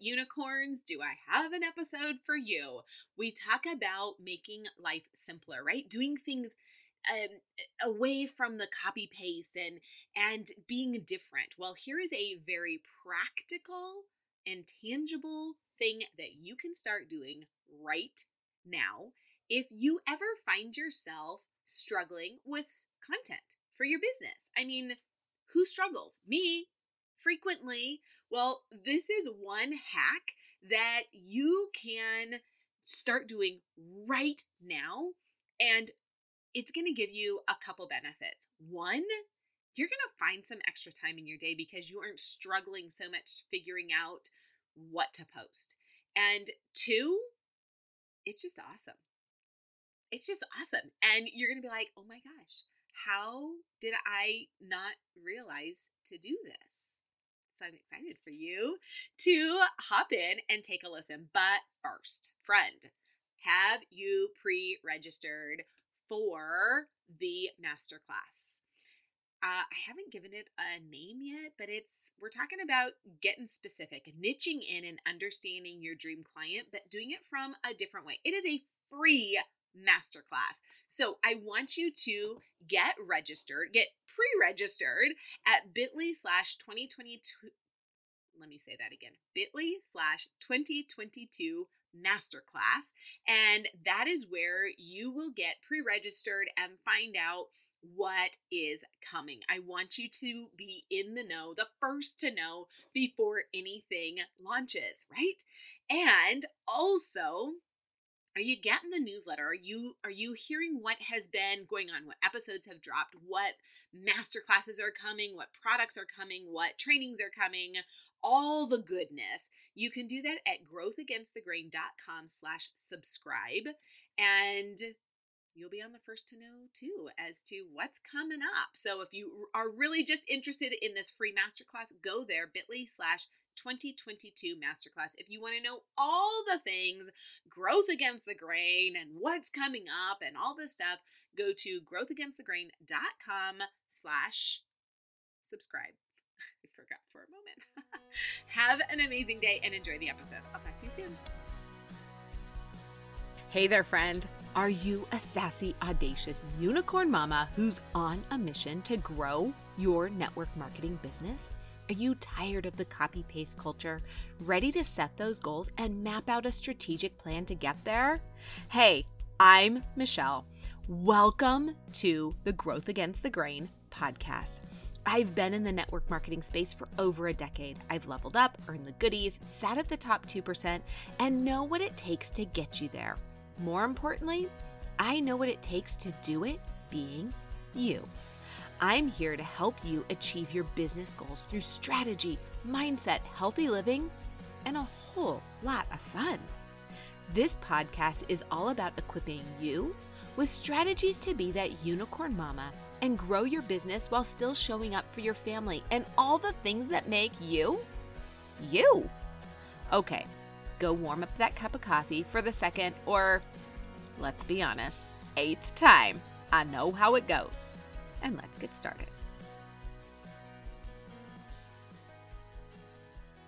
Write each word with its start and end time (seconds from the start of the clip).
unicorns, 0.00 0.80
do 0.86 1.00
I 1.02 1.14
have 1.32 1.52
an 1.52 1.62
episode 1.62 2.16
for 2.24 2.36
you? 2.36 2.80
We 3.16 3.30
talk 3.30 3.62
about 3.66 4.14
making 4.22 4.64
life 4.82 5.08
simpler, 5.12 5.62
right? 5.64 5.88
Doing 5.88 6.16
things 6.16 6.54
um, 7.10 7.40
away 7.82 8.26
from 8.26 8.58
the 8.58 8.66
copy 8.66 9.08
paste 9.12 9.56
and 9.56 9.80
and 10.16 10.48
being 10.66 10.92
different. 11.06 11.54
Well, 11.58 11.74
here 11.74 11.98
is 11.98 12.12
a 12.12 12.38
very 12.46 12.80
practical 13.04 14.04
and 14.46 14.64
tangible 14.82 15.54
thing 15.78 16.00
that 16.18 16.34
you 16.40 16.56
can 16.56 16.74
start 16.74 17.10
doing 17.10 17.44
right 17.82 18.24
now 18.66 19.12
if 19.48 19.66
you 19.70 20.00
ever 20.08 20.24
find 20.46 20.76
yourself 20.76 21.42
struggling 21.64 22.38
with 22.44 22.66
content 23.04 23.56
for 23.76 23.84
your 23.84 23.98
business. 23.98 24.50
I 24.56 24.64
mean, 24.64 24.96
who 25.52 25.64
struggles? 25.64 26.18
Me, 26.26 26.68
frequently. 27.16 28.00
Well, 28.30 28.62
this 28.70 29.08
is 29.10 29.28
one 29.40 29.72
hack 29.72 30.34
that 30.68 31.02
you 31.12 31.70
can 31.74 32.40
start 32.82 33.28
doing 33.28 33.60
right 34.08 34.42
now. 34.64 35.10
And 35.60 35.90
it's 36.52 36.70
going 36.70 36.86
to 36.86 36.92
give 36.92 37.10
you 37.10 37.40
a 37.48 37.54
couple 37.64 37.88
benefits. 37.88 38.46
One, 38.58 39.04
you're 39.74 39.88
going 39.88 40.06
to 40.06 40.18
find 40.18 40.44
some 40.44 40.58
extra 40.66 40.92
time 40.92 41.18
in 41.18 41.26
your 41.26 41.38
day 41.38 41.54
because 41.54 41.90
you 41.90 42.00
aren't 42.00 42.20
struggling 42.20 42.90
so 42.90 43.10
much 43.10 43.44
figuring 43.50 43.88
out 43.92 44.30
what 44.90 45.12
to 45.14 45.24
post. 45.24 45.74
And 46.16 46.48
two, 46.72 47.18
it's 48.24 48.42
just 48.42 48.58
awesome. 48.58 48.98
It's 50.10 50.26
just 50.26 50.44
awesome. 50.60 50.90
And 51.02 51.28
you're 51.32 51.48
going 51.48 51.60
to 51.60 51.66
be 51.66 51.72
like, 51.72 51.90
oh 51.96 52.04
my 52.08 52.20
gosh, 52.22 52.62
how 53.06 53.50
did 53.80 53.94
I 54.06 54.46
not 54.60 54.94
realize 55.20 55.90
to 56.06 56.18
do 56.18 56.38
this? 56.44 56.93
So 57.54 57.66
I'm 57.66 57.74
excited 57.74 58.16
for 58.24 58.30
you 58.30 58.78
to 59.18 59.60
hop 59.78 60.10
in 60.12 60.38
and 60.50 60.60
take 60.62 60.82
a 60.84 60.90
listen. 60.90 61.28
But 61.32 61.62
first, 61.80 62.32
friend, 62.42 62.90
have 63.44 63.82
you 63.90 64.30
pre 64.42 64.78
registered 64.84 65.62
for 66.08 66.88
the 67.20 67.50
masterclass? 67.64 68.58
Uh, 69.40 69.62
I 69.70 69.76
haven't 69.86 70.10
given 70.10 70.32
it 70.32 70.50
a 70.58 70.80
name 70.80 71.20
yet, 71.22 71.52
but 71.56 71.68
it's 71.68 72.10
we're 72.20 72.28
talking 72.28 72.58
about 72.60 72.92
getting 73.22 73.46
specific, 73.46 74.12
niching 74.20 74.58
in 74.68 74.84
and 74.84 74.98
understanding 75.06 75.80
your 75.80 75.94
dream 75.94 76.24
client, 76.24 76.68
but 76.72 76.90
doing 76.90 77.12
it 77.12 77.24
from 77.28 77.54
a 77.62 77.72
different 77.72 78.06
way. 78.06 78.18
It 78.24 78.34
is 78.34 78.44
a 78.44 78.62
free 78.90 79.38
masterclass. 79.76 80.60
So 80.86 81.18
I 81.24 81.34
want 81.42 81.76
you 81.76 81.90
to 82.04 82.38
get 82.68 82.94
registered, 83.04 83.72
get 83.72 83.88
pre-registered 84.06 85.12
at 85.46 85.74
bit.ly 85.74 86.12
slash 86.12 86.56
2022. 86.56 87.50
Let 88.38 88.48
me 88.48 88.58
say 88.58 88.76
that 88.78 88.92
again. 88.92 89.12
bit.ly 89.34 89.76
slash 89.92 90.28
2022 90.40 91.66
masterclass. 91.96 92.92
And 93.26 93.68
that 93.84 94.06
is 94.08 94.26
where 94.28 94.66
you 94.76 95.12
will 95.12 95.30
get 95.30 95.62
pre-registered 95.66 96.48
and 96.56 96.72
find 96.84 97.16
out 97.16 97.46
what 97.94 98.38
is 98.50 98.82
coming. 99.10 99.40
I 99.48 99.58
want 99.58 99.98
you 99.98 100.08
to 100.08 100.46
be 100.56 100.84
in 100.90 101.14
the 101.14 101.24
know, 101.24 101.54
the 101.54 101.66
first 101.80 102.18
to 102.20 102.34
know 102.34 102.66
before 102.92 103.42
anything 103.52 104.16
launches, 104.40 105.04
right? 105.10 105.42
And 105.90 106.46
also, 106.66 107.52
are 108.36 108.42
you 108.42 108.56
getting 108.60 108.90
the 108.90 108.98
newsletter? 108.98 109.44
Are 109.46 109.54
you 109.54 109.96
are 110.02 110.10
you 110.10 110.32
hearing 110.32 110.78
what 110.80 110.96
has 111.12 111.26
been 111.26 111.66
going 111.68 111.88
on? 111.90 112.06
What 112.06 112.16
episodes 112.24 112.66
have 112.66 112.80
dropped? 112.80 113.14
What 113.26 113.54
master 113.92 114.40
classes 114.44 114.80
are 114.80 114.90
coming? 114.90 115.36
What 115.36 115.48
products 115.60 115.96
are 115.96 116.06
coming? 116.06 116.46
What 116.50 116.78
trainings 116.78 117.20
are 117.20 117.30
coming? 117.30 117.74
All 118.22 118.66
the 118.66 118.78
goodness. 118.78 119.50
You 119.74 119.90
can 119.90 120.06
do 120.06 120.20
that 120.22 120.38
at 120.46 120.64
growthagainstthegrain.com 120.64 122.26
slash 122.26 122.70
subscribe 122.74 123.74
and 124.18 124.78
you'll 125.54 125.70
be 125.70 125.82
on 125.82 125.92
the 125.92 125.98
first 126.04 126.26
to 126.28 126.36
know 126.36 126.66
too 126.72 127.10
as 127.16 127.40
to 127.46 127.66
what's 127.72 128.00
coming 128.00 128.40
up. 128.42 128.70
So 128.72 129.00
if 129.00 129.10
you 129.12 129.46
are 129.54 129.70
really 129.70 130.02
just 130.02 130.28
interested 130.28 130.74
in 130.82 130.94
this 130.94 131.10
free 131.10 131.32
masterclass 131.32 131.92
go 132.02 132.24
there 132.26 132.50
bit.ly 132.52 132.86
slash 132.86 133.26
2022 133.56 134.54
masterclass. 134.56 135.12
If 135.16 135.30
you 135.30 135.40
want 135.40 135.54
to 135.56 135.62
know 135.62 135.80
all 135.96 136.44
the 136.46 136.58
things 136.58 137.10
growth 137.48 137.88
against 137.92 138.26
the 138.26 138.34
grain 138.34 138.94
and 139.00 139.10
what's 139.18 139.50
coming 139.50 139.84
up 140.10 140.18
and 140.24 140.36
all 140.36 140.54
this 140.54 140.72
stuff, 140.72 140.98
go 141.36 141.52
to 141.56 141.80
growthagainstthegrain.com 141.80 143.56
slash 143.88 144.60
subscribe. 145.42 145.94
I 146.64 146.68
forgot 146.74 147.00
for 147.12 147.18
a 147.18 147.30
moment. 147.30 147.58
Have 148.46 148.80
an 148.90 149.00
amazing 149.00 149.40
day 149.40 149.60
and 149.62 149.74
enjoy 149.74 149.98
the 149.98 150.10
episode. 150.10 150.42
I'll 150.54 150.60
talk 150.60 150.76
to 150.78 150.84
you 150.84 150.90
soon. 150.90 151.18
Hey 153.50 153.66
there, 153.66 153.84
friend. 153.84 154.26
Are 154.56 154.70
you 154.70 155.06
a 155.10 155.18
sassy, 155.18 155.74
audacious 155.82 156.40
unicorn 156.60 157.10
mama 157.10 157.48
who's 157.56 157.80
on 157.94 158.22
a 158.30 158.38
mission 158.38 158.82
to 158.82 158.96
grow 158.96 159.52
your 159.76 160.08
network 160.08 160.48
marketing 160.56 160.98
business? 161.02 161.50
Are 161.90 161.92
you 161.92 162.14
tired 162.14 162.64
of 162.64 162.76
the 162.76 162.86
copy 162.86 163.24
paste 163.28 163.58
culture? 163.58 164.00
Ready 164.40 164.72
to 164.72 164.82
set 164.82 165.18
those 165.18 165.38
goals 165.38 165.70
and 165.76 166.02
map 166.02 166.30
out 166.30 166.46
a 166.46 166.52
strategic 166.52 167.18
plan 167.18 167.44
to 167.44 167.54
get 167.54 167.76
there? 167.84 168.22
Hey, 168.70 169.04
I'm 169.38 169.84
Michelle. 169.94 170.46
Welcome 170.88 171.76
to 171.94 172.34
the 172.44 172.54
Growth 172.54 172.88
Against 172.88 173.22
the 173.22 173.28
Grain 173.28 173.68
podcast. 173.90 174.60
I've 175.04 175.34
been 175.34 175.52
in 175.52 175.62
the 175.62 175.72
network 175.72 176.08
marketing 176.08 176.40
space 176.40 176.72
for 176.72 176.88
over 176.98 177.28
a 177.28 177.34
decade. 177.34 177.76
I've 177.90 178.08
leveled 178.08 178.36
up, 178.36 178.56
earned 178.66 178.86
the 178.86 178.92
goodies, 178.92 179.38
sat 179.44 179.76
at 179.76 179.90
the 179.90 179.98
top 179.98 180.24
2%, 180.24 180.80
and 181.18 181.44
know 181.44 181.64
what 181.64 181.82
it 181.82 181.98
takes 181.98 182.30
to 182.30 182.46
get 182.46 182.80
you 182.80 182.88
there. 182.94 183.18
More 183.58 183.84
importantly, 183.84 184.48
I 184.98 185.20
know 185.20 185.36
what 185.36 185.50
it 185.50 185.60
takes 185.60 185.96
to 185.96 186.14
do 186.22 186.44
it 186.44 186.60
being 186.88 187.34
you. 187.74 188.08
I'm 188.86 189.08
here 189.08 189.34
to 189.34 189.42
help 189.42 189.76
you 189.82 190.04
achieve 190.10 190.52
your 190.52 190.64
business 190.74 191.14
goals 191.14 191.44
through 191.44 191.62
strategy, 191.62 192.38
mindset, 192.68 193.20
healthy 193.34 193.70
living, 193.70 194.10
and 194.66 194.76
a 194.76 194.82
whole 194.82 195.42
lot 195.62 195.86
of 195.90 195.98
fun. 195.98 196.38
This 197.32 197.56
podcast 197.66 198.24
is 198.28 198.44
all 198.50 198.68
about 198.68 198.92
equipping 198.98 199.40
you 199.58 199.96
with 200.36 200.50
strategies 200.50 201.16
to 201.20 201.32
be 201.32 201.50
that 201.52 201.82
unicorn 201.82 202.36
mama 202.36 202.70
and 203.00 203.16
grow 203.16 203.44
your 203.44 203.62
business 203.62 204.10
while 204.10 204.22
still 204.22 204.52
showing 204.52 204.94
up 204.94 205.06
for 205.14 205.20
your 205.20 205.32
family 205.32 205.82
and 205.90 206.04
all 206.18 206.36
the 206.36 206.52
things 206.62 206.86
that 206.88 207.08
make 207.08 207.32
you 207.40 207.78
you. 208.68 209.08
Okay, 209.94 210.26
go 210.78 210.92
warm 210.92 211.22
up 211.22 211.34
that 211.38 211.56
cup 211.56 211.74
of 211.74 211.80
coffee 211.80 212.22
for 212.22 212.42
the 212.42 212.52
second 212.52 212.94
or, 213.06 213.40
let's 214.20 214.44
be 214.44 214.62
honest, 214.62 215.06
eighth 215.38 215.74
time. 215.74 216.20
I 216.52 216.64
know 216.64 216.92
how 216.92 217.14
it 217.14 217.26
goes 217.26 217.73
and 218.24 218.36
let's 218.36 218.58
get 218.58 218.74
started. 218.74 219.06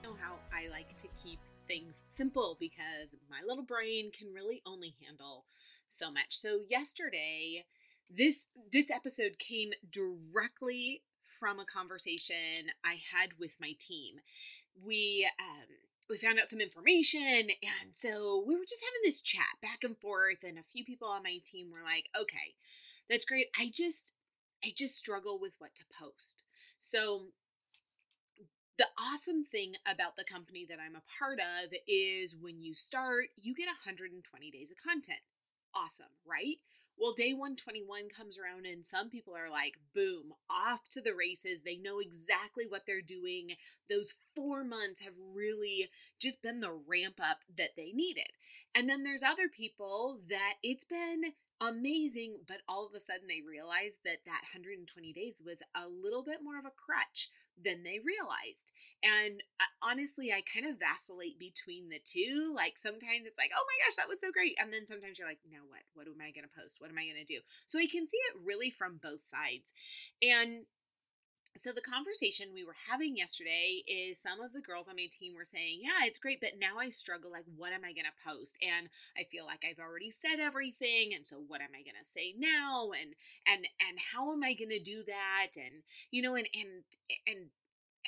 Know 0.04 0.14
how 0.20 0.34
I 0.52 0.68
like 0.70 0.94
to 0.96 1.08
keep 1.20 1.40
things 1.66 2.02
simple 2.06 2.56
because 2.60 3.16
my 3.28 3.40
little 3.46 3.64
brain 3.64 4.12
can 4.16 4.32
really 4.32 4.62
only 4.64 4.94
handle 5.04 5.46
so 5.88 6.12
much. 6.12 6.28
So 6.30 6.60
yesterday, 6.68 7.64
this 8.08 8.46
this 8.70 8.90
episode 8.90 9.38
came 9.38 9.70
directly 9.90 11.02
from 11.40 11.58
a 11.58 11.64
conversation 11.64 12.70
I 12.84 13.00
had 13.12 13.30
with 13.40 13.56
my 13.60 13.72
team. 13.80 14.16
We 14.84 15.28
um 15.40 15.66
we 16.08 16.18
found 16.18 16.38
out 16.38 16.50
some 16.50 16.60
information 16.60 17.48
and 17.50 17.90
so 17.90 18.44
we 18.46 18.54
were 18.54 18.64
just 18.68 18.84
having 18.84 19.00
this 19.02 19.20
chat 19.20 19.58
back 19.60 19.82
and 19.82 19.98
forth 19.98 20.44
and 20.46 20.56
a 20.56 20.62
few 20.62 20.84
people 20.84 21.08
on 21.08 21.24
my 21.24 21.38
team 21.42 21.70
were 21.72 21.82
like, 21.82 22.08
"Okay, 22.18 22.54
that's 23.08 23.24
great. 23.24 23.48
I 23.58 23.70
just 23.72 24.14
I 24.66 24.72
just 24.74 24.96
struggle 24.96 25.38
with 25.38 25.52
what 25.58 25.74
to 25.76 25.84
post. 26.00 26.42
So, 26.78 27.26
the 28.78 28.88
awesome 28.98 29.44
thing 29.44 29.74
about 29.86 30.16
the 30.16 30.24
company 30.24 30.66
that 30.68 30.78
I'm 30.84 30.96
a 30.96 31.06
part 31.18 31.38
of 31.38 31.72
is 31.86 32.36
when 32.36 32.60
you 32.60 32.74
start, 32.74 33.26
you 33.40 33.54
get 33.54 33.66
120 33.66 34.50
days 34.50 34.70
of 34.70 34.76
content. 34.76 35.20
Awesome, 35.72 36.18
right? 36.26 36.56
Well, 36.98 37.12
day 37.12 37.32
121 37.32 38.08
comes 38.08 38.38
around, 38.38 38.64
and 38.66 38.84
some 38.84 39.10
people 39.10 39.36
are 39.36 39.50
like, 39.50 39.78
boom, 39.94 40.32
off 40.50 40.88
to 40.90 41.00
the 41.00 41.14
races. 41.14 41.62
They 41.62 41.76
know 41.76 42.00
exactly 42.00 42.64
what 42.66 42.82
they're 42.86 43.02
doing. 43.02 43.52
Those 43.88 44.20
four 44.34 44.64
months 44.64 45.00
have 45.00 45.12
really 45.34 45.90
just 46.18 46.42
been 46.42 46.60
the 46.60 46.72
ramp 46.72 47.20
up 47.22 47.40
that 47.56 47.76
they 47.76 47.92
needed. 47.92 48.32
And 48.74 48.88
then 48.88 49.04
there's 49.04 49.22
other 49.22 49.48
people 49.48 50.18
that 50.28 50.54
it's 50.62 50.84
been 50.84 51.34
amazing, 51.60 52.40
but 52.46 52.60
all 52.68 52.86
of 52.86 52.94
a 52.94 53.00
sudden 53.00 53.28
they 53.28 53.42
realized 53.46 54.00
that 54.04 54.24
that 54.26 54.44
120 54.52 54.84
days 55.12 55.40
was 55.44 55.62
a 55.74 55.88
little 55.88 56.22
bit 56.22 56.40
more 56.42 56.58
of 56.58 56.64
a 56.64 56.74
crutch 56.74 57.30
than 57.56 57.82
they 57.82 58.00
realized. 58.04 58.72
And 59.00 59.40
uh, 59.60 59.72
honestly, 59.80 60.32
I 60.32 60.44
kind 60.44 60.68
of 60.68 60.78
vacillate 60.78 61.40
between 61.40 61.88
the 61.88 62.00
two. 62.04 62.52
Like 62.54 62.76
sometimes 62.76 63.24
it's 63.24 63.40
like, 63.40 63.50
oh 63.56 63.64
my 63.64 63.76
gosh, 63.80 63.96
that 63.96 64.08
was 64.08 64.20
so 64.20 64.28
great. 64.30 64.56
And 64.60 64.72
then 64.72 64.84
sometimes 64.84 65.18
you're 65.18 65.28
like, 65.28 65.40
now 65.48 65.64
what? 65.64 65.84
What 65.94 66.06
am 66.06 66.20
I 66.20 66.36
going 66.36 66.44
to 66.44 66.52
post? 66.52 66.80
What 66.80 66.92
am 66.92 67.00
I 67.00 67.08
going 67.08 67.24
to 67.24 67.24
do? 67.24 67.40
So 67.64 67.80
I 67.80 67.88
can 67.88 68.06
see 68.06 68.20
it 68.32 68.44
really 68.44 68.68
from 68.68 69.00
both 69.00 69.24
sides. 69.24 69.72
And 70.20 70.68
so 71.58 71.72
the 71.72 71.80
conversation 71.80 72.48
we 72.52 72.64
were 72.64 72.76
having 72.90 73.16
yesterday 73.16 73.82
is 73.86 74.18
some 74.18 74.40
of 74.40 74.52
the 74.52 74.60
girls 74.60 74.88
on 74.88 74.96
my 74.96 75.08
team 75.10 75.34
were 75.34 75.44
saying 75.44 75.80
yeah 75.82 76.04
it's 76.04 76.18
great 76.18 76.40
but 76.40 76.58
now 76.58 76.78
i 76.78 76.88
struggle 76.88 77.30
like 77.30 77.44
what 77.56 77.72
am 77.72 77.84
i 77.84 77.92
going 77.92 78.06
to 78.06 78.24
post? 78.24 78.58
And 78.62 78.88
i 79.16 79.24
feel 79.24 79.46
like 79.46 79.64
i've 79.64 79.82
already 79.82 80.10
said 80.10 80.40
everything 80.40 81.12
and 81.14 81.26
so 81.26 81.36
what 81.36 81.60
am 81.60 81.74
i 81.74 81.82
going 81.82 81.98
to 81.98 82.06
say 82.06 82.34
now? 82.36 82.90
And 82.92 83.14
and 83.46 83.66
and 83.80 83.98
how 84.12 84.32
am 84.32 84.42
i 84.42 84.54
going 84.54 84.70
to 84.70 84.82
do 84.82 85.02
that? 85.06 85.56
And 85.56 85.82
you 86.10 86.22
know 86.22 86.34
and 86.34 86.48
and 86.54 86.84
and 87.26 87.50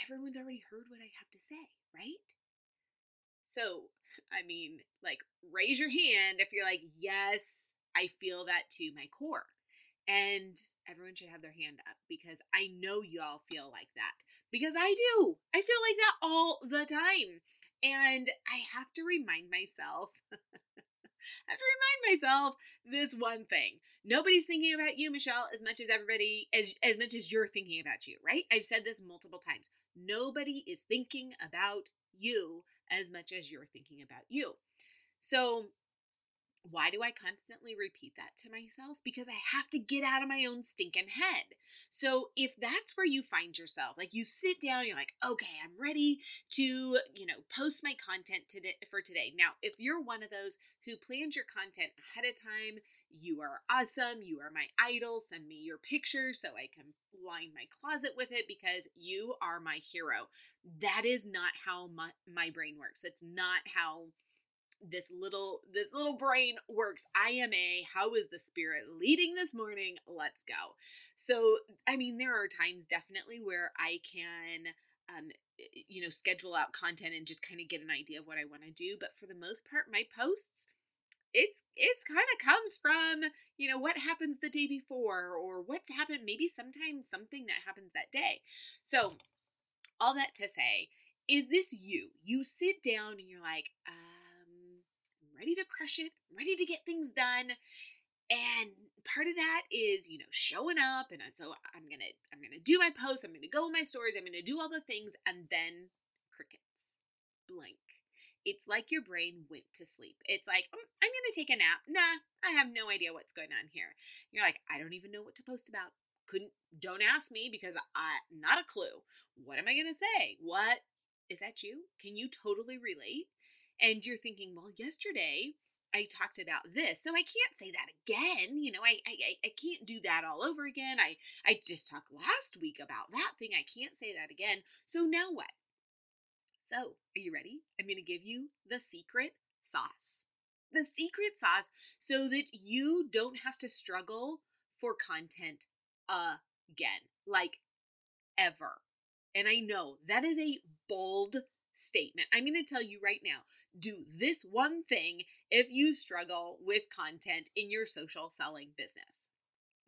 everyone's 0.02 0.36
already 0.36 0.62
heard 0.70 0.86
what 0.88 1.00
i 1.00 1.10
have 1.18 1.30
to 1.32 1.40
say 1.40 1.72
right? 1.94 2.28
So 3.44 3.90
i 4.32 4.44
mean 4.46 4.78
like 5.02 5.20
raise 5.52 5.78
your 5.78 5.90
hand 5.90 6.38
if 6.38 6.52
you're 6.52 6.64
like 6.64 6.82
yes 6.98 7.72
i 7.96 8.08
feel 8.18 8.44
that 8.44 8.68
to 8.70 8.90
my 8.94 9.06
core 9.16 9.46
and 10.08 10.56
everyone 10.88 11.14
should 11.14 11.28
have 11.28 11.42
their 11.42 11.52
hand 11.52 11.78
up 11.84 12.00
because 12.08 12.38
I 12.54 12.72
know 12.80 13.02
y'all 13.02 13.44
feel 13.46 13.70
like 13.70 13.92
that. 13.94 14.24
Because 14.50 14.74
I 14.76 14.96
do. 14.96 15.36
I 15.54 15.60
feel 15.60 15.82
like 15.84 15.96
that 15.98 16.16
all 16.22 16.58
the 16.62 16.86
time. 16.86 17.44
And 17.82 18.30
I 18.48 18.64
have 18.74 18.92
to 18.94 19.04
remind 19.04 19.50
myself, 19.50 20.10
I 20.32 21.48
have 21.52 21.58
to 21.60 21.68
remind 21.76 22.20
myself 22.20 22.54
this 22.90 23.14
one 23.14 23.44
thing. 23.44 23.78
Nobody's 24.04 24.46
thinking 24.46 24.74
about 24.74 24.96
you, 24.96 25.12
Michelle, 25.12 25.48
as 25.52 25.62
much 25.62 25.78
as 25.78 25.90
everybody, 25.90 26.48
as, 26.54 26.72
as 26.82 26.96
much 26.96 27.14
as 27.14 27.30
you're 27.30 27.46
thinking 27.46 27.80
about 27.80 28.06
you, 28.06 28.16
right? 28.24 28.44
I've 28.50 28.64
said 28.64 28.82
this 28.84 29.02
multiple 29.06 29.38
times. 29.38 29.68
Nobody 29.94 30.64
is 30.66 30.80
thinking 30.80 31.32
about 31.46 31.90
you 32.16 32.64
as 32.90 33.10
much 33.10 33.32
as 33.36 33.52
you're 33.52 33.66
thinking 33.66 33.98
about 34.02 34.24
you. 34.30 34.54
So 35.20 35.68
why 36.62 36.90
do 36.90 37.02
I 37.02 37.12
constantly 37.12 37.74
repeat 37.78 38.14
that 38.16 38.36
to 38.42 38.50
myself? 38.50 38.98
Because 39.04 39.28
I 39.28 39.38
have 39.56 39.70
to 39.70 39.78
get 39.78 40.04
out 40.04 40.22
of 40.22 40.28
my 40.28 40.44
own 40.48 40.62
stinking 40.62 41.08
head. 41.08 41.56
So 41.88 42.30
if 42.36 42.52
that's 42.58 42.96
where 42.96 43.06
you 43.06 43.22
find 43.22 43.56
yourself, 43.58 43.96
like 43.96 44.12
you 44.12 44.24
sit 44.24 44.60
down, 44.60 44.86
you're 44.86 44.96
like, 44.96 45.14
okay, 45.24 45.60
I'm 45.62 45.80
ready 45.80 46.20
to, 46.52 46.62
you 47.14 47.26
know, 47.26 47.46
post 47.54 47.82
my 47.82 47.94
content 47.94 48.48
today 48.48 48.76
for 48.90 49.00
today. 49.00 49.32
Now, 49.36 49.56
if 49.62 49.74
you're 49.78 50.02
one 50.02 50.22
of 50.22 50.30
those 50.30 50.58
who 50.84 50.96
plans 50.96 51.36
your 51.36 51.46
content 51.46 51.92
ahead 52.12 52.28
of 52.28 52.40
time, 52.40 52.82
you 53.10 53.40
are 53.40 53.62
awesome. 53.70 54.20
You 54.22 54.40
are 54.40 54.50
my 54.52 54.66
idol. 54.78 55.20
Send 55.20 55.48
me 55.48 55.60
your 55.62 55.78
picture 55.78 56.32
so 56.32 56.48
I 56.48 56.68
can 56.68 56.92
line 57.24 57.50
my 57.54 57.64
closet 57.68 58.12
with 58.16 58.30
it 58.30 58.44
because 58.46 58.88
you 58.94 59.34
are 59.40 59.60
my 59.60 59.80
hero. 59.80 60.28
That 60.80 61.02
is 61.04 61.24
not 61.24 61.52
how 61.64 61.88
my, 61.88 62.10
my 62.30 62.50
brain 62.50 62.76
works. 62.78 63.04
It's 63.04 63.22
not 63.22 63.60
how 63.74 64.08
this 64.86 65.10
little 65.10 65.60
this 65.72 65.92
little 65.92 66.14
brain 66.16 66.56
works. 66.68 67.06
IMA 67.16 67.86
how 67.94 68.14
is 68.14 68.28
the 68.28 68.38
spirit 68.38 68.84
leading 68.98 69.34
this 69.34 69.54
morning? 69.54 69.96
Let's 70.06 70.42
go. 70.42 70.74
So 71.14 71.58
i 71.86 71.96
mean 71.96 72.18
there 72.18 72.34
are 72.34 72.46
times 72.48 72.86
definitely 72.86 73.40
where 73.42 73.72
i 73.76 73.98
can 74.06 74.72
um 75.08 75.28
you 75.88 76.02
know 76.02 76.10
schedule 76.10 76.54
out 76.54 76.72
content 76.72 77.14
and 77.16 77.26
just 77.26 77.46
kind 77.46 77.60
of 77.60 77.68
get 77.68 77.82
an 77.82 77.90
idea 77.90 78.20
of 78.20 78.26
what 78.26 78.38
i 78.38 78.44
want 78.44 78.62
to 78.62 78.70
do 78.70 78.96
but 79.00 79.10
for 79.18 79.26
the 79.26 79.34
most 79.34 79.62
part 79.68 79.86
my 79.90 80.04
posts 80.16 80.68
it's 81.34 81.62
it's 81.76 82.04
kind 82.04 82.26
of 82.32 82.44
comes 82.46 82.78
from 82.80 83.30
you 83.56 83.68
know 83.70 83.78
what 83.78 83.98
happens 83.98 84.38
the 84.40 84.48
day 84.48 84.66
before 84.66 85.32
or 85.34 85.60
what's 85.60 85.90
happened 85.90 86.20
maybe 86.24 86.48
sometimes 86.48 87.06
something 87.08 87.46
that 87.46 87.66
happens 87.66 87.92
that 87.92 88.10
day. 88.12 88.40
So 88.82 89.14
all 90.00 90.14
that 90.14 90.34
to 90.36 90.48
say 90.48 90.88
is 91.28 91.48
this 91.48 91.72
you? 91.72 92.08
You 92.22 92.44
sit 92.44 92.82
down 92.82 93.12
and 93.18 93.28
you're 93.28 93.42
like 93.42 93.70
uh 93.86 94.07
ready 95.38 95.54
to 95.54 95.64
crush 95.64 95.98
it, 95.98 96.12
ready 96.34 96.56
to 96.56 96.66
get 96.66 96.84
things 96.84 97.10
done. 97.10 97.54
And 98.28 98.74
part 99.06 99.30
of 99.30 99.36
that 99.36 99.62
is, 99.70 100.10
you 100.10 100.18
know, 100.18 100.28
showing 100.30 100.76
up 100.76 101.08
and 101.14 101.22
so 101.32 101.54
I'm 101.72 101.88
going 101.88 102.02
to 102.02 102.12
I'm 102.34 102.42
going 102.42 102.52
to 102.52 102.60
do 102.60 102.78
my 102.78 102.90
posts, 102.90 103.24
I'm 103.24 103.30
going 103.30 103.46
to 103.46 103.48
go 103.48 103.66
in 103.66 103.72
my 103.72 103.86
stories, 103.86 104.14
I'm 104.18 104.26
going 104.26 104.36
to 104.36 104.42
do 104.42 104.60
all 104.60 104.68
the 104.68 104.84
things 104.84 105.14
and 105.24 105.48
then 105.50 105.94
crickets. 106.34 106.98
Blank. 107.48 107.80
It's 108.44 108.68
like 108.68 108.90
your 108.90 109.02
brain 109.02 109.48
went 109.50 109.64
to 109.74 109.84
sleep. 109.84 110.16
It's 110.24 110.46
like, 110.46 110.68
mm, 110.72 110.88
I'm 111.02 111.10
going 111.12 111.28
to 111.28 111.36
take 111.36 111.50
a 111.50 111.56
nap. 111.56 111.84
Nah, 111.88 112.20
I 112.44 112.52
have 112.52 112.68
no 112.72 112.88
idea 112.88 113.12
what's 113.12 113.32
going 113.32 113.52
on 113.52 113.72
here. 113.72 113.96
You're 114.32 114.44
like, 114.44 114.60
I 114.70 114.78
don't 114.78 114.92
even 114.92 115.10
know 115.10 115.22
what 115.22 115.34
to 115.36 115.42
post 115.42 115.68
about. 115.68 115.96
Couldn't, 116.28 116.52
don't 116.78 117.02
ask 117.02 117.32
me 117.32 117.48
because 117.50 117.76
I, 117.96 118.20
not 118.28 118.60
a 118.60 118.68
clue. 118.68 119.04
What 119.36 119.58
am 119.58 119.68
I 119.68 119.74
going 119.74 119.88
to 119.88 119.96
say? 119.96 120.36
What 120.40 120.84
is 121.28 121.40
that 121.40 121.62
you? 121.62 121.88
Can 122.00 122.16
you 122.16 122.28
totally 122.28 122.76
relate? 122.78 123.28
And 123.80 124.04
you're 124.04 124.18
thinking, 124.18 124.54
well, 124.54 124.70
yesterday 124.76 125.54
I 125.94 126.06
talked 126.06 126.38
about 126.38 126.74
this, 126.74 127.02
so 127.02 127.12
I 127.12 127.22
can't 127.24 127.56
say 127.56 127.70
that 127.72 127.88
again. 128.04 128.62
You 128.62 128.72
know, 128.72 128.80
I, 128.84 128.98
I 129.06 129.36
I 129.44 129.50
can't 129.60 129.86
do 129.86 130.00
that 130.04 130.22
all 130.24 130.44
over 130.44 130.66
again. 130.66 130.98
I 131.00 131.16
I 131.46 131.58
just 131.64 131.88
talked 131.88 132.12
last 132.12 132.58
week 132.60 132.78
about 132.82 133.10
that 133.12 133.32
thing. 133.38 133.50
I 133.54 133.64
can't 133.64 133.96
say 133.96 134.12
that 134.12 134.30
again. 134.30 134.62
So 134.84 135.04
now 135.04 135.28
what? 135.32 135.52
So, 136.58 136.76
are 137.16 137.20
you 137.20 137.32
ready? 137.32 137.62
I'm 137.80 137.86
going 137.86 137.96
to 137.96 138.02
give 138.02 138.22
you 138.22 138.50
the 138.68 138.80
secret 138.80 139.32
sauce. 139.62 140.24
The 140.72 140.84
secret 140.84 141.38
sauce 141.38 141.70
so 141.96 142.28
that 142.28 142.48
you 142.52 143.08
don't 143.10 143.38
have 143.44 143.56
to 143.58 143.68
struggle 143.68 144.40
for 144.78 144.94
content 144.94 145.66
again, 146.08 147.08
like 147.26 147.58
ever. 148.36 148.82
And 149.34 149.48
I 149.48 149.60
know 149.60 149.96
that 150.06 150.24
is 150.24 150.38
a 150.38 150.60
bold 150.88 151.36
statement. 151.74 152.28
I'm 152.34 152.44
going 152.44 152.54
to 152.54 152.64
tell 152.64 152.82
you 152.82 153.00
right 153.02 153.20
now 153.24 153.40
do 153.78 154.04
this 154.16 154.44
one 154.48 154.84
thing 154.84 155.22
if 155.50 155.68
you 155.70 155.94
struggle 155.94 156.58
with 156.64 156.84
content 156.94 157.50
in 157.56 157.70
your 157.70 157.86
social 157.86 158.30
selling 158.30 158.70
business. 158.76 159.30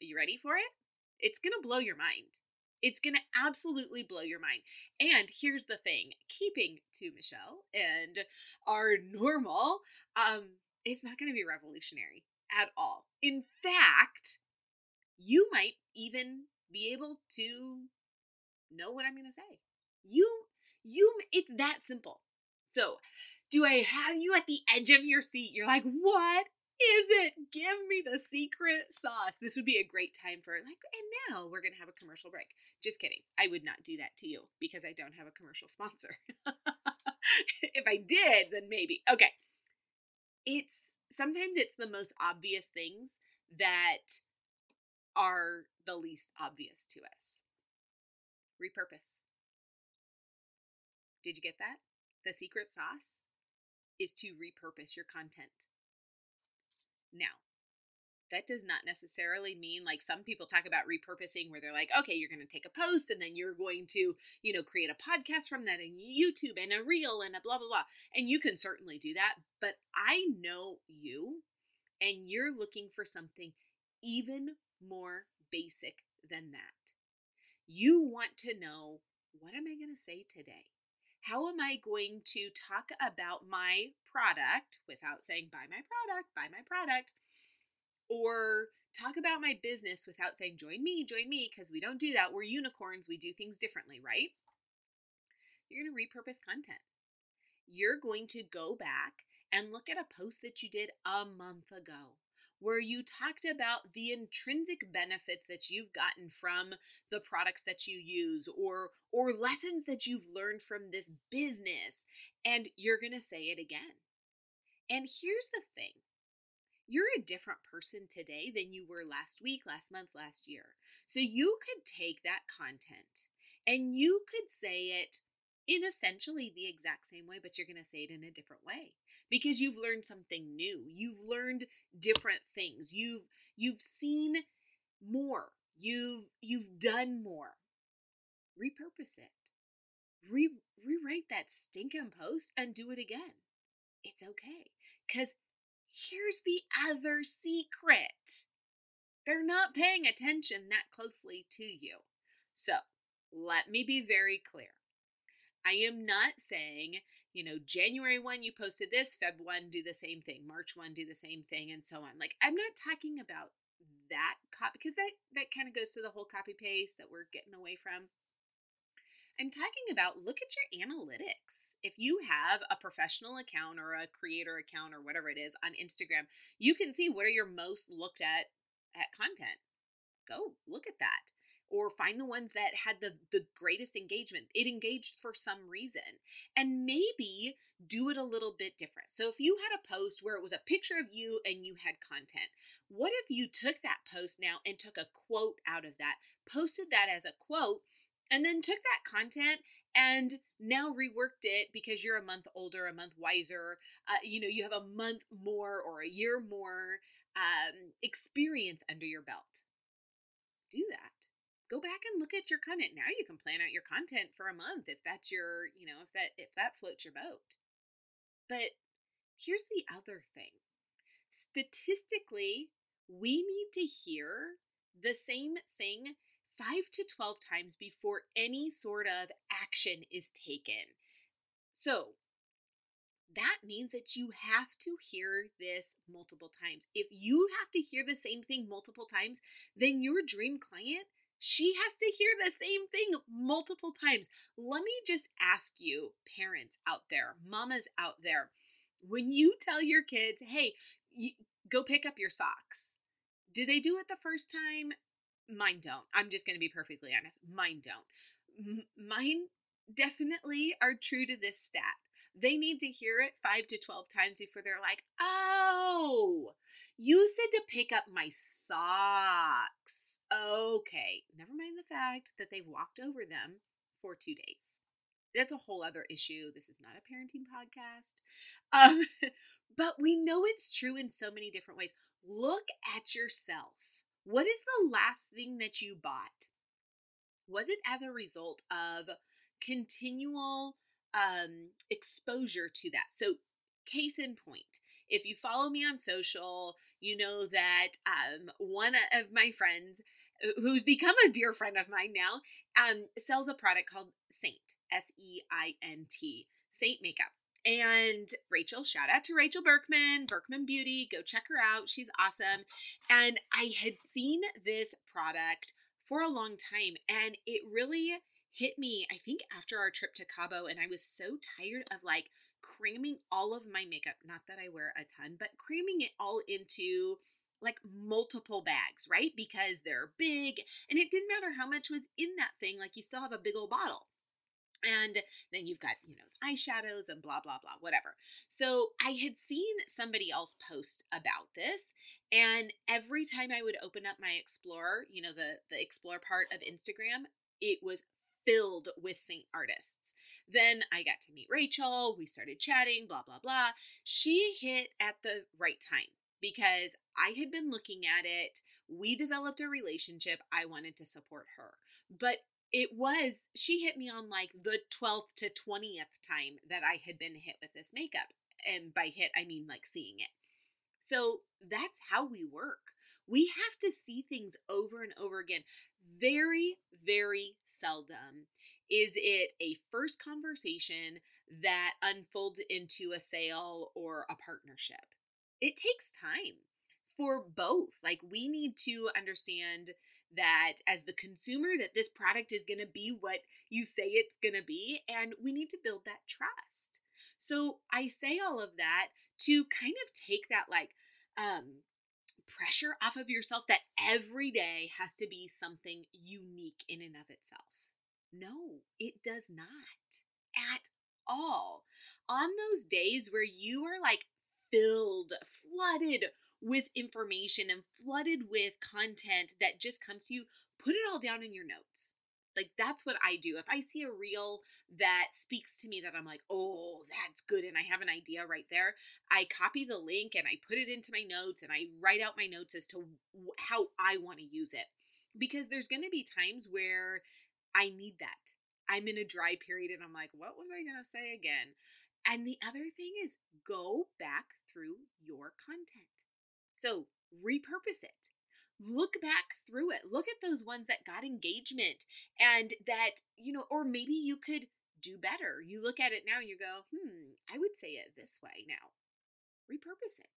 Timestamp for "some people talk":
60.01-60.67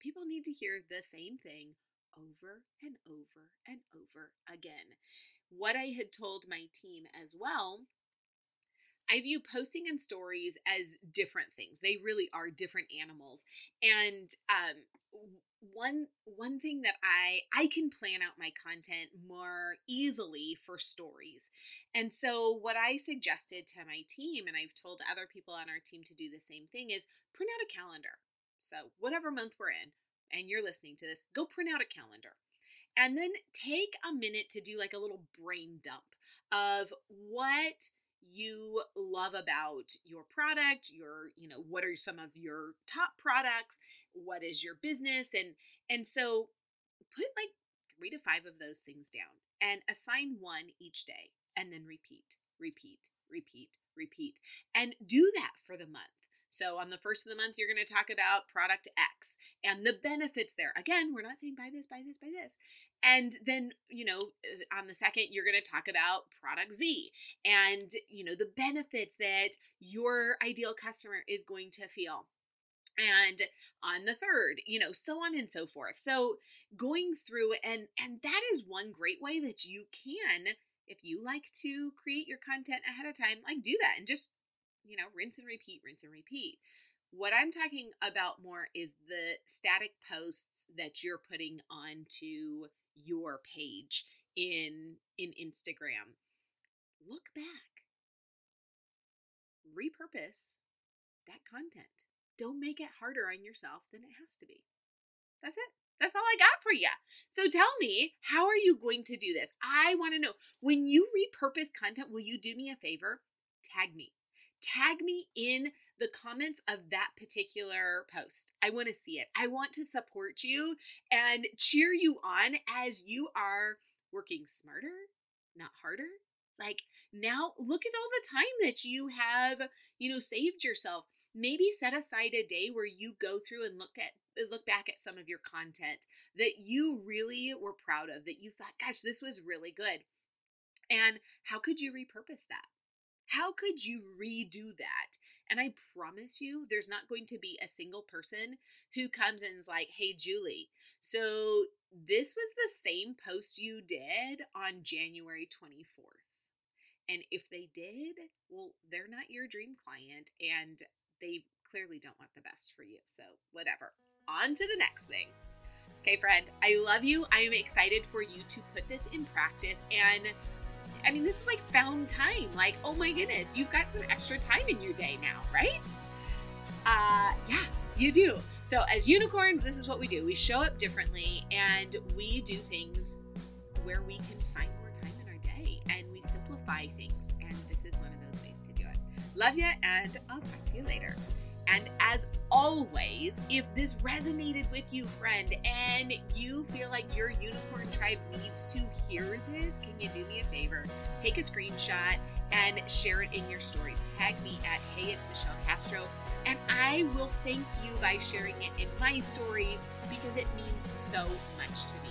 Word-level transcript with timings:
People 0.00 0.22
need 0.24 0.44
to 0.44 0.52
hear 0.52 0.80
the 0.88 1.02
same 1.02 1.38
thing 1.38 1.74
over 2.16 2.62
and 2.82 2.96
over 3.08 3.50
and 3.66 3.80
over 3.94 4.32
again. 4.52 4.96
What 5.50 5.76
I 5.76 5.94
had 5.96 6.12
told 6.12 6.44
my 6.48 6.64
team 6.72 7.04
as 7.10 7.34
well 7.38 7.80
I 9.10 9.20
view 9.20 9.40
posting 9.40 9.84
and 9.88 10.00
stories 10.00 10.58
as 10.66 10.98
different 11.12 11.48
things. 11.56 11.80
They 11.80 11.98
really 12.02 12.28
are 12.32 12.50
different 12.50 12.88
animals. 13.00 13.40
And 13.82 14.30
um, 14.50 14.82
one 15.72 16.06
one 16.24 16.60
thing 16.60 16.82
that 16.82 16.96
I 17.02 17.40
I 17.54 17.66
can 17.66 17.90
plan 17.90 18.20
out 18.22 18.38
my 18.38 18.50
content 18.50 19.10
more 19.26 19.76
easily 19.88 20.56
for 20.64 20.78
stories. 20.78 21.50
And 21.94 22.12
so 22.12 22.56
what 22.60 22.76
I 22.76 22.96
suggested 22.96 23.66
to 23.68 23.84
my 23.86 24.02
team 24.08 24.46
and 24.46 24.56
I've 24.56 24.74
told 24.74 25.00
other 25.10 25.26
people 25.32 25.54
on 25.54 25.68
our 25.68 25.80
team 25.84 26.02
to 26.04 26.14
do 26.14 26.28
the 26.30 26.40
same 26.40 26.66
thing 26.70 26.90
is 26.90 27.06
print 27.32 27.50
out 27.54 27.64
a 27.64 27.72
calendar. 27.72 28.18
So 28.58 28.90
whatever 28.98 29.30
month 29.30 29.54
we're 29.58 29.70
in 29.70 29.92
and 30.32 30.48
you're 30.48 30.64
listening 30.64 30.96
to 30.98 31.06
this, 31.06 31.22
go 31.34 31.46
print 31.46 31.70
out 31.72 31.80
a 31.80 31.84
calendar. 31.84 32.36
And 32.96 33.16
then 33.16 33.32
take 33.52 33.92
a 34.08 34.14
minute 34.14 34.48
to 34.50 34.60
do 34.60 34.78
like 34.78 34.94
a 34.94 34.98
little 34.98 35.22
brain 35.38 35.80
dump 35.82 36.16
of 36.50 36.92
what 37.08 37.90
you 38.30 38.82
love 38.96 39.34
about 39.34 39.96
your 40.04 40.24
product, 40.24 40.90
your, 40.92 41.30
you 41.36 41.48
know, 41.48 41.62
what 41.68 41.84
are 41.84 41.96
some 41.96 42.18
of 42.18 42.30
your 42.34 42.72
top 42.86 43.10
products, 43.18 43.78
what 44.12 44.42
is 44.42 44.64
your 44.64 44.74
business 44.80 45.34
and 45.34 45.54
and 45.90 46.06
so 46.06 46.48
put 47.14 47.26
like 47.36 47.52
3 47.98 48.10
to 48.10 48.18
5 48.18 48.46
of 48.46 48.58
those 48.58 48.78
things 48.78 49.08
down 49.08 49.40
and 49.60 49.82
assign 49.88 50.36
one 50.40 50.72
each 50.80 51.04
day 51.04 51.30
and 51.56 51.72
then 51.72 51.84
repeat, 51.86 52.36
repeat, 52.60 53.08
repeat, 53.30 53.70
repeat 53.96 54.38
and 54.74 54.94
do 55.04 55.30
that 55.34 55.52
for 55.66 55.76
the 55.76 55.86
month. 55.86 56.16
So 56.48 56.78
on 56.78 56.90
the 56.90 56.98
first 56.98 57.26
of 57.26 57.30
the 57.30 57.36
month, 57.36 57.56
you're 57.58 57.68
going 57.68 57.84
to 57.84 57.92
talk 57.92 58.08
about 58.08 58.48
product 58.48 58.88
X 58.96 59.36
and 59.64 59.84
the 59.84 59.92
benefits 59.92 60.54
there. 60.56 60.72
Again, 60.76 61.12
we're 61.12 61.26
not 61.26 61.38
saying 61.40 61.56
buy 61.58 61.68
this, 61.72 61.86
buy 61.86 62.00
this, 62.06 62.18
buy 62.18 62.30
this. 62.32 62.56
And 63.02 63.36
then, 63.44 63.70
you 63.88 64.04
know, 64.04 64.30
uh, 64.44 64.78
on 64.78 64.88
the 64.88 64.94
second, 64.94 65.26
you're 65.30 65.44
going 65.44 65.60
to 65.62 65.70
talk 65.70 65.86
about 65.88 66.24
product 66.40 66.72
Z 66.72 67.12
and, 67.44 67.90
you 68.08 68.24
know, 68.24 68.34
the 68.36 68.50
benefits 68.56 69.14
that 69.20 69.50
your 69.78 70.36
ideal 70.44 70.74
customer 70.74 71.22
is 71.28 71.42
going 71.46 71.70
to 71.72 71.88
feel. 71.88 72.26
And 72.98 73.42
on 73.82 74.04
the 74.06 74.14
third 74.14 74.60
you 74.66 74.78
know 74.78 74.92
so 74.92 75.18
on 75.22 75.36
and 75.38 75.50
so 75.50 75.66
forth. 75.66 75.96
So 75.96 76.36
going 76.76 77.14
through 77.14 77.54
and 77.62 77.88
and 77.98 78.20
that 78.22 78.40
is 78.52 78.64
one 78.66 78.90
great 78.90 79.20
way 79.20 79.38
that 79.40 79.64
you 79.64 79.84
can 79.92 80.54
if 80.86 80.98
you 81.02 81.22
like 81.22 81.52
to 81.62 81.92
create 82.02 82.26
your 82.26 82.38
content 82.38 82.80
ahead 82.88 83.06
of 83.06 83.16
time 83.16 83.38
like 83.46 83.62
do 83.62 83.76
that 83.80 83.98
and 83.98 84.06
just 84.06 84.30
you 84.84 84.96
know 84.96 85.04
rinse 85.14 85.38
and 85.38 85.46
repeat 85.46 85.82
rinse 85.84 86.02
and 86.02 86.12
repeat. 86.12 86.58
What 87.12 87.32
I'm 87.32 87.50
talking 87.50 87.90
about 88.02 88.42
more 88.42 88.68
is 88.74 88.92
the 89.08 89.38
static 89.46 89.92
posts 90.10 90.66
that 90.76 91.02
you're 91.02 91.20
putting 91.30 91.60
onto 91.70 92.66
your 93.02 93.40
page 93.54 94.04
in 94.36 94.96
in 95.18 95.30
Instagram. 95.30 96.16
Look 97.06 97.34
back. 97.34 97.84
Repurpose 99.66 100.56
that 101.26 101.44
content. 101.48 102.04
Don't 102.38 102.60
make 102.60 102.80
it 102.80 103.00
harder 103.00 103.26
on 103.32 103.42
yourself 103.42 103.82
than 103.92 104.02
it 104.02 104.16
has 104.20 104.36
to 104.38 104.46
be. 104.46 104.64
That's 105.42 105.56
it. 105.56 105.70
That's 106.00 106.14
all 106.14 106.22
I 106.22 106.36
got 106.38 106.62
for 106.62 106.72
you. 106.72 106.88
So 107.30 107.48
tell 107.48 107.72
me, 107.80 108.14
how 108.30 108.46
are 108.46 108.56
you 108.56 108.76
going 108.76 109.02
to 109.04 109.16
do 109.16 109.32
this? 109.32 109.52
I 109.62 109.94
want 109.94 110.14
to 110.14 110.20
know. 110.20 110.32
When 110.60 110.86
you 110.86 111.08
repurpose 111.08 111.68
content, 111.72 112.08
will 112.10 112.20
you 112.20 112.38
do 112.38 112.54
me 112.54 112.70
a 112.70 112.76
favor? 112.76 113.20
Tag 113.62 113.96
me. 113.96 114.12
Tag 114.66 115.00
me 115.00 115.28
in 115.36 115.72
the 115.98 116.08
comments 116.08 116.60
of 116.68 116.90
that 116.90 117.10
particular 117.16 118.04
post. 118.12 118.52
I 118.62 118.70
want 118.70 118.88
to 118.88 118.94
see 118.94 119.12
it. 119.12 119.28
I 119.38 119.46
want 119.46 119.72
to 119.74 119.84
support 119.84 120.42
you 120.42 120.76
and 121.10 121.46
cheer 121.56 121.92
you 121.92 122.18
on 122.24 122.56
as 122.68 123.04
you 123.06 123.28
are 123.36 123.78
working 124.12 124.44
smarter, 124.46 125.08
not 125.56 125.70
harder. 125.82 126.08
Like 126.58 126.82
now, 127.12 127.52
look 127.58 127.82
at 127.86 127.92
all 127.96 128.08
the 128.10 128.28
time 128.28 128.44
that 128.62 128.84
you 128.84 129.08
have, 129.08 129.68
you 129.98 130.10
know, 130.10 130.18
saved 130.18 130.64
yourself. 130.64 131.04
Maybe 131.34 131.70
set 131.78 131.94
aside 131.94 132.32
a 132.34 132.42
day 132.42 132.70
where 132.72 132.86
you 132.86 133.12
go 133.20 133.38
through 133.38 133.66
and 133.66 133.78
look 133.78 133.98
at 133.98 134.12
look 134.50 134.66
back 134.66 134.88
at 134.88 135.00
some 135.00 135.16
of 135.16 135.28
your 135.28 135.38
content 135.38 136.06
that 136.36 136.58
you 136.58 137.00
really 137.06 137.54
were 137.58 137.72
proud 137.72 138.08
of, 138.10 138.24
that 138.24 138.42
you 138.42 138.50
thought, 138.50 138.74
gosh, 138.78 139.00
this 139.00 139.22
was 139.22 139.40
really 139.46 139.70
good. 139.70 140.00
And 140.90 141.20
how 141.44 141.58
could 141.58 141.80
you 141.80 141.92
repurpose 141.92 142.46
that? 142.48 142.68
How 143.26 143.52
could 143.52 143.84
you 143.84 144.02
redo 144.20 144.76
that? 144.78 145.18
And 145.50 145.60
I 145.60 145.72
promise 145.96 146.40
you, 146.40 146.66
there's 146.68 146.88
not 146.88 147.08
going 147.08 147.26
to 147.26 147.38
be 147.38 147.58
a 147.62 147.68
single 147.68 148.02
person 148.02 148.58
who 148.94 149.08
comes 149.08 149.42
and 149.42 149.52
is 149.58 149.68
like, 149.68 149.88
hey, 149.96 150.12
Julie, 150.12 150.68
so 151.00 151.64
this 151.92 152.34
was 152.36 152.52
the 152.56 152.70
same 152.72 153.14
post 153.14 153.60
you 153.60 153.80
did 153.80 154.42
on 154.54 154.82
January 154.82 155.46
24th. 155.46 156.26
And 157.08 157.22
if 157.30 157.48
they 157.48 157.68
did, 157.72 158.16
well, 158.50 158.70
they're 158.90 159.08
not 159.08 159.30
your 159.30 159.46
dream 159.46 159.76
client 159.84 160.30
and 160.40 160.82
they 161.20 161.44
clearly 161.70 162.00
don't 162.00 162.18
want 162.18 162.34
the 162.34 162.40
best 162.40 162.74
for 162.76 162.82
you. 162.82 162.98
So, 163.06 163.22
whatever. 163.52 163.92
On 164.28 164.54
to 164.54 164.66
the 164.66 164.76
next 164.78 165.04
thing. 165.04 165.28
Okay, 166.02 166.16
friend, 166.16 166.50
I 166.62 166.76
love 166.84 167.04
you. 167.04 167.26
I 167.32 167.40
am 167.40 167.52
excited 167.52 168.04
for 168.04 168.22
you 168.22 168.42
to 168.48 168.60
put 168.74 168.88
this 168.88 169.08
in 169.12 169.24
practice 169.26 169.80
and 169.90 170.24
I 171.06 171.12
mean, 171.12 171.22
this 171.22 171.40
is 171.40 171.46
like 171.46 171.60
found 171.72 172.08
time. 172.08 172.48
Like, 172.54 172.74
oh 172.84 172.94
my 172.94 173.12
goodness, 173.12 173.52
you've 173.54 173.70
got 173.70 173.90
some 173.90 174.02
extra 174.10 174.38
time 174.38 174.62
in 174.68 174.80
your 174.80 174.92
day 174.92 175.18
now, 175.22 175.42
right? 175.54 175.94
Uh, 176.84 177.32
yeah, 177.48 177.64
you 177.96 178.10
do. 178.10 178.38
So, 178.64 178.82
as 178.92 179.08
unicorns, 179.08 179.62
this 179.62 179.76
is 179.76 179.88
what 179.88 180.00
we 180.00 180.08
do 180.08 180.24
we 180.24 180.34
show 180.34 180.60
up 180.60 180.78
differently 180.78 181.44
and 181.52 181.96
we 182.16 182.40
do 182.42 182.58
things 182.58 183.18
where 183.84 184.02
we 184.02 184.16
can 184.16 184.40
find 184.54 184.70
more 184.80 184.90
time 184.92 185.12
in 185.22 185.28
our 185.28 185.38
day 185.56 185.80
and 185.88 186.10
we 186.12 186.20
simplify 186.20 186.86
things. 186.96 187.32
And 187.40 187.56
this 187.70 187.84
is 187.84 187.98
one 188.00 188.10
of 188.12 188.32
those 188.32 188.42
ways 188.42 188.58
to 188.66 188.72
do 188.72 188.82
it. 188.88 188.98
Love 189.36 189.56
you, 189.56 189.68
and 189.82 190.18
I'll 190.28 190.40
talk 190.40 190.64
to 190.66 190.76
you 190.76 190.82
later. 190.82 191.14
And 191.68 191.90
as 192.00 192.26
always, 192.50 193.38
if 193.50 193.64
this 193.74 193.94
resonated 193.96 194.70
with 194.70 194.92
you, 194.92 195.06
friend, 195.06 195.54
and 195.64 196.14
you 196.34 196.64
feel 196.64 196.90
like 196.90 197.04
your 197.16 197.30
unicorn 197.30 197.90
tribe 197.90 198.18
needs 198.32 198.62
to 198.72 198.80
hear 199.08 199.40
this, 199.52 199.80
can 199.82 199.98
you 199.98 200.08
do 200.08 200.24
me 200.26 200.40
a 200.40 200.44
favor? 200.44 200.84
Take 201.18 201.38
a 201.38 201.40
screenshot 201.40 202.18
and 202.52 202.80
share 202.88 203.22
it 203.22 203.32
in 203.32 203.48
your 203.50 203.60
stories. 203.60 204.04
Tag 204.18 204.40
me 204.42 204.58
at 204.64 204.80
Hey, 204.94 205.12
it's 205.12 205.28
Michelle 205.28 205.56
Castro, 205.66 206.02
and 206.44 206.58
I 206.68 207.06
will 207.14 207.30
thank 207.42 207.66
you 207.84 207.92
by 208.00 208.18
sharing 208.18 208.56
it 208.62 208.70
in 208.78 208.88
my 209.00 209.18
stories 209.18 209.82
because 210.08 210.36
it 210.36 210.46
means 210.56 210.90
so 210.94 211.26
much 211.58 211.84
to 211.86 211.94
me. 211.94 212.10